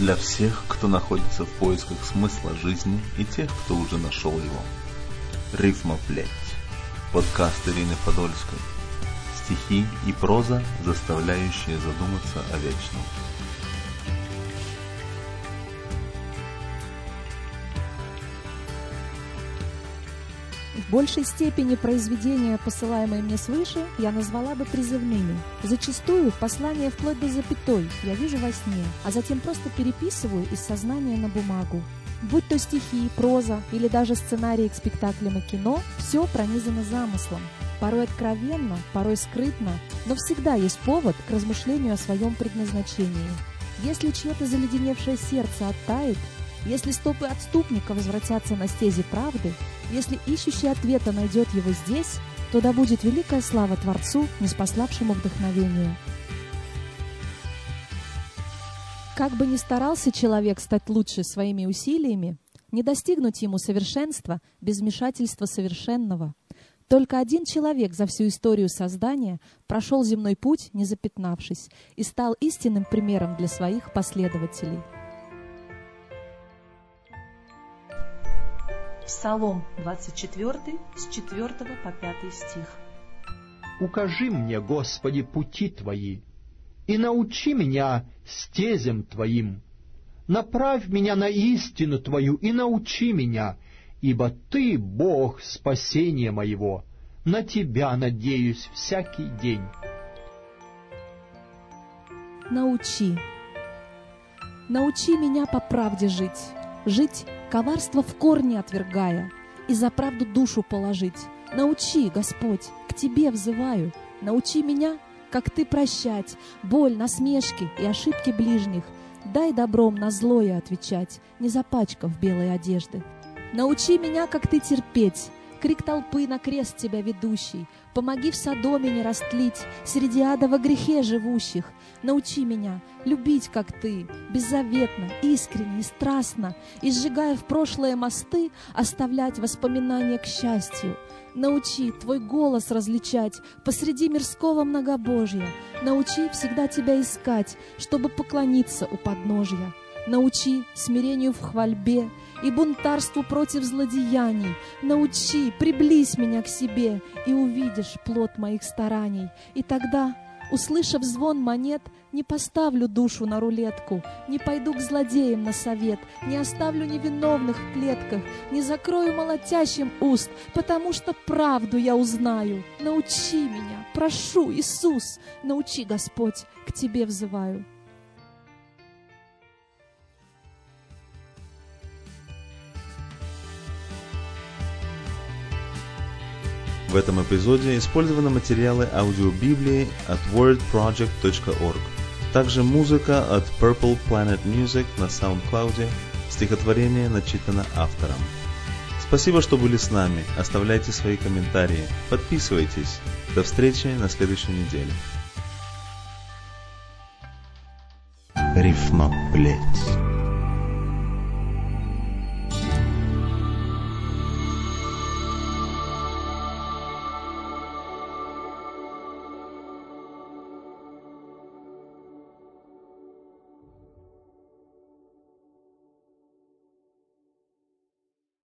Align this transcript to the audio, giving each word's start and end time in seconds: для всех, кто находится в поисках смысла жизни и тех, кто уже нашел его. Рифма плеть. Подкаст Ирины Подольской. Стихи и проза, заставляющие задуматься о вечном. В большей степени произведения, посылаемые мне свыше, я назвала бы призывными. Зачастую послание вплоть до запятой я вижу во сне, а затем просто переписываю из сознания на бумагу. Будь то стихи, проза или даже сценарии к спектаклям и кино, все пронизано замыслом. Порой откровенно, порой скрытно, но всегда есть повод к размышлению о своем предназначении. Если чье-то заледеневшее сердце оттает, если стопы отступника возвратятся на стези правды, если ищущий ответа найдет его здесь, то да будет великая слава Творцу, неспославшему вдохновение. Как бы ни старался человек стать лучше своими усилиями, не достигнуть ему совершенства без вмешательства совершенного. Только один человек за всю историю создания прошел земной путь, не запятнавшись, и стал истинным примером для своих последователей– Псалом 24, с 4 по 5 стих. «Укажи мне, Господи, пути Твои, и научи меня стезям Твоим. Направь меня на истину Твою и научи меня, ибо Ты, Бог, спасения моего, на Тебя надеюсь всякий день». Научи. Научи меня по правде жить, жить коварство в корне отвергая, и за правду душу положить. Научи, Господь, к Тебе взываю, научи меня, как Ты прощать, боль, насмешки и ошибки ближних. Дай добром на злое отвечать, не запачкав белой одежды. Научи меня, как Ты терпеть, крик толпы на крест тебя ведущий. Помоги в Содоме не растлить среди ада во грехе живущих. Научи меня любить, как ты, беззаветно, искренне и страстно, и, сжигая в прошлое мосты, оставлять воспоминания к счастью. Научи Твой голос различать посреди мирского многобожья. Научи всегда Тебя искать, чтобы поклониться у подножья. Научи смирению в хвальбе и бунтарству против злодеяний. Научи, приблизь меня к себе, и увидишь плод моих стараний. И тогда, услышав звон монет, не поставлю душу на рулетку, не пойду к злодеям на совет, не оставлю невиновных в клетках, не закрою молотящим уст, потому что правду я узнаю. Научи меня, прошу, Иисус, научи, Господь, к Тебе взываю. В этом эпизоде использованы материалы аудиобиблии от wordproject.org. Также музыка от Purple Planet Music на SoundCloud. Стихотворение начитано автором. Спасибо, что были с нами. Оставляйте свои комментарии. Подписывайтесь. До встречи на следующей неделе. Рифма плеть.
для 0.00 0.16
всех, 0.16 0.64
кто 0.66 0.88
находится 0.88 1.44
в 1.44 1.50
поисках 1.58 1.98
смысла 2.06 2.56
жизни 2.56 2.98
и 3.18 3.24
тех, 3.24 3.50
кто 3.64 3.76
уже 3.76 3.98
нашел 3.98 4.32
его. 4.32 4.62
Рифма 5.52 5.98
плеть. 6.08 6.26
Подкаст 7.12 7.68
Ирины 7.68 7.94
Подольской. 8.06 8.58
Стихи 9.44 9.84
и 10.06 10.12
проза, 10.14 10.64
заставляющие 10.86 11.76
задуматься 11.76 12.42
о 12.50 12.56
вечном. 12.56 13.02
В 20.80 20.90
большей 20.90 21.24
степени 21.24 21.74
произведения, 21.74 22.58
посылаемые 22.64 23.22
мне 23.22 23.36
свыше, 23.36 23.84
я 23.98 24.10
назвала 24.12 24.54
бы 24.54 24.64
призывными. 24.64 25.36
Зачастую 25.62 26.32
послание 26.40 26.90
вплоть 26.90 27.20
до 27.20 27.28
запятой 27.28 27.88
я 28.02 28.14
вижу 28.14 28.38
во 28.38 28.50
сне, 28.50 28.84
а 29.04 29.10
затем 29.10 29.40
просто 29.40 29.68
переписываю 29.76 30.46
из 30.50 30.60
сознания 30.60 31.16
на 31.16 31.28
бумагу. 31.28 31.82
Будь 32.22 32.46
то 32.48 32.58
стихи, 32.58 33.10
проза 33.16 33.62
или 33.72 33.88
даже 33.88 34.14
сценарии 34.14 34.68
к 34.68 34.74
спектаклям 34.74 35.38
и 35.38 35.40
кино, 35.42 35.80
все 35.98 36.26
пронизано 36.26 36.82
замыслом. 36.82 37.40
Порой 37.78 38.04
откровенно, 38.04 38.78
порой 38.92 39.16
скрытно, 39.16 39.72
но 40.06 40.14
всегда 40.14 40.54
есть 40.54 40.78
повод 40.80 41.16
к 41.28 41.30
размышлению 41.30 41.94
о 41.94 41.98
своем 41.98 42.34
предназначении. 42.34 43.30
Если 43.82 44.10
чье-то 44.10 44.46
заледеневшее 44.46 45.16
сердце 45.16 45.68
оттает, 45.68 46.18
если 46.66 46.90
стопы 46.90 47.26
отступника 47.26 47.94
возвратятся 47.94 48.54
на 48.54 48.68
стези 48.68 49.02
правды, 49.02 49.52
если 49.92 50.18
ищущий 50.26 50.68
ответа 50.68 51.12
найдет 51.12 51.48
его 51.54 51.72
здесь, 51.72 52.18
то 52.52 52.60
да 52.60 52.72
будет 52.72 53.02
великая 53.02 53.40
слава 53.40 53.76
Творцу, 53.76 54.26
неспославшему 54.40 55.14
вдохновение. 55.14 55.96
Как 59.16 59.32
бы 59.32 59.46
ни 59.46 59.56
старался 59.56 60.12
человек 60.12 60.60
стать 60.60 60.88
лучше 60.88 61.24
своими 61.24 61.66
усилиями, 61.66 62.36
не 62.72 62.82
достигнуть 62.82 63.42
ему 63.42 63.58
совершенства 63.58 64.40
без 64.60 64.80
вмешательства 64.80 65.46
совершенного. 65.46 66.34
Только 66.88 67.18
один 67.18 67.44
человек 67.44 67.94
за 67.94 68.06
всю 68.06 68.28
историю 68.28 68.68
создания 68.68 69.38
прошел 69.66 70.04
земной 70.04 70.36
путь, 70.36 70.70
не 70.72 70.84
запятнавшись, 70.84 71.68
и 71.96 72.02
стал 72.02 72.34
истинным 72.40 72.84
примером 72.84 73.36
для 73.36 73.48
своих 73.48 73.92
последователей– 73.92 74.80
Псалом 79.10 79.64
24, 79.78 80.60
с 80.94 81.12
4 81.12 81.48
по 81.82 81.90
5 81.90 82.32
стих. 82.32 82.78
«Укажи 83.80 84.30
мне, 84.30 84.60
Господи, 84.60 85.22
пути 85.22 85.68
Твои, 85.68 86.20
и 86.86 86.96
научи 86.96 87.52
меня 87.52 88.04
стезям 88.24 89.02
Твоим. 89.02 89.62
Направь 90.28 90.86
меня 90.86 91.16
на 91.16 91.26
истину 91.26 91.98
Твою 91.98 92.36
и 92.36 92.52
научи 92.52 93.12
меня, 93.12 93.56
ибо 94.00 94.30
Ты, 94.48 94.78
Бог, 94.78 95.40
спасения 95.40 96.30
моего, 96.30 96.84
на 97.24 97.42
Тебя 97.42 97.96
надеюсь 97.96 98.70
всякий 98.72 99.28
день». 99.42 99.64
Научи. 102.48 103.18
Научи 104.68 105.16
меня 105.18 105.46
по 105.46 105.58
правде 105.58 106.06
жить, 106.06 106.52
жить 106.86 107.26
коварство 107.50 108.02
в 108.02 108.14
корне 108.14 108.58
отвергая, 108.58 109.30
и 109.68 109.74
за 109.74 109.90
правду 109.90 110.24
душу 110.24 110.62
положить. 110.62 111.18
Научи, 111.54 112.08
Господь, 112.08 112.68
к 112.88 112.94
Тебе 112.94 113.30
взываю, 113.30 113.92
научи 114.20 114.62
меня, 114.62 114.98
как 115.30 115.50
Ты 115.50 115.66
прощать, 115.66 116.36
боль, 116.62 116.96
насмешки 116.96 117.68
и 117.78 117.84
ошибки 117.84 118.30
ближних. 118.30 118.84
Дай 119.24 119.52
добром 119.52 119.96
на 119.96 120.10
злое 120.10 120.58
отвечать, 120.58 121.20
не 121.40 121.48
запачкав 121.48 122.18
белой 122.20 122.54
одежды. 122.54 123.02
Научи 123.52 123.98
меня, 123.98 124.26
как 124.26 124.46
Ты 124.46 124.60
терпеть, 124.60 125.30
крик 125.60 125.82
толпы 125.82 126.26
на 126.26 126.38
крест 126.38 126.76
тебя 126.76 127.00
ведущий. 127.02 127.66
Помоги 127.94 128.30
в 128.30 128.36
Содоме 128.36 128.90
не 128.90 129.02
растлить 129.02 129.66
среди 129.84 130.22
ада 130.22 130.48
во 130.48 130.58
грехе 130.58 131.02
живущих. 131.02 131.64
Научи 132.02 132.44
меня 132.44 132.80
любить, 133.04 133.48
как 133.48 133.78
ты, 133.80 134.06
беззаветно, 134.30 135.08
искренне 135.22 135.80
и 135.80 135.82
страстно, 135.82 136.56
и, 136.82 136.90
сжигая 136.90 137.36
в 137.36 137.44
прошлое 137.44 137.96
мосты, 137.96 138.50
оставлять 138.74 139.38
воспоминания 139.38 140.18
к 140.18 140.26
счастью. 140.26 140.96
Научи 141.34 141.92
Твой 141.92 142.18
голос 142.18 142.70
различать 142.70 143.40
посреди 143.64 144.08
мирского 144.08 144.64
многобожья. 144.64 145.46
Научи 145.82 146.28
всегда 146.30 146.68
Тебя 146.68 147.00
искать, 147.00 147.56
чтобы 147.78 148.08
поклониться 148.08 148.86
у 148.86 148.96
подножья. 148.96 149.74
Научи 150.06 150.64
смирению 150.74 151.32
в 151.32 151.40
хвальбе 151.40 152.10
и 152.42 152.50
бунтарству 152.50 153.22
против 153.22 153.64
злодеяний. 153.64 154.54
Научи, 154.82 155.52
приблизь 155.58 156.16
меня 156.16 156.42
к 156.42 156.48
себе, 156.48 157.02
и 157.26 157.32
увидишь 157.32 157.96
плод 158.04 158.38
моих 158.38 158.62
стараний. 158.62 159.28
И 159.54 159.62
тогда, 159.62 160.16
услышав 160.50 161.02
звон 161.02 161.38
монет, 161.38 161.82
не 162.12 162.22
поставлю 162.22 162.88
душу 162.88 163.26
на 163.26 163.38
рулетку, 163.40 164.02
не 164.28 164.38
пойду 164.38 164.74
к 164.74 164.80
злодеям 164.80 165.44
на 165.44 165.52
совет, 165.52 166.00
не 166.26 166.36
оставлю 166.36 166.84
невиновных 166.86 167.56
в 167.56 167.72
клетках, 167.72 168.22
не 168.50 168.62
закрою 168.62 169.14
молотящим 169.14 169.92
уст, 170.00 170.30
потому 170.54 170.92
что 170.92 171.12
правду 171.26 171.76
я 171.76 171.94
узнаю. 171.94 172.64
Научи 172.80 173.36
меня, 173.36 173.86
прошу, 173.94 174.52
Иисус, 174.52 175.20
научи, 175.42 175.84
Господь, 175.84 176.46
к 176.66 176.72
Тебе 176.72 177.06
взываю. 177.06 177.64
В 186.90 186.96
этом 186.96 187.22
эпизоде 187.22 187.78
использованы 187.78 188.30
материалы 188.30 188.88
аудиобиблии 188.92 189.88
от 190.08 190.18
wordproject.org. 190.34 191.78
Также 192.32 192.64
музыка 192.64 193.36
от 193.36 193.44
Purple 193.60 193.96
Planet 194.08 194.40
Music 194.44 194.86
на 194.98 195.04
SoundCloud. 195.04 195.88
Стихотворение 196.30 197.08
начитано 197.08 197.64
автором. 197.76 198.18
Спасибо, 199.00 199.40
что 199.40 199.56
были 199.56 199.76
с 199.76 199.90
нами. 199.92 200.24
Оставляйте 200.36 200.90
свои 200.90 201.16
комментарии. 201.16 201.86
Подписывайтесь. 202.08 202.98
До 203.36 203.44
встречи 203.44 203.86
на 203.86 204.08
следующей 204.08 204.52
неделе. 204.52 204.92
Рифма 208.56 209.12
плеть. 209.32 210.09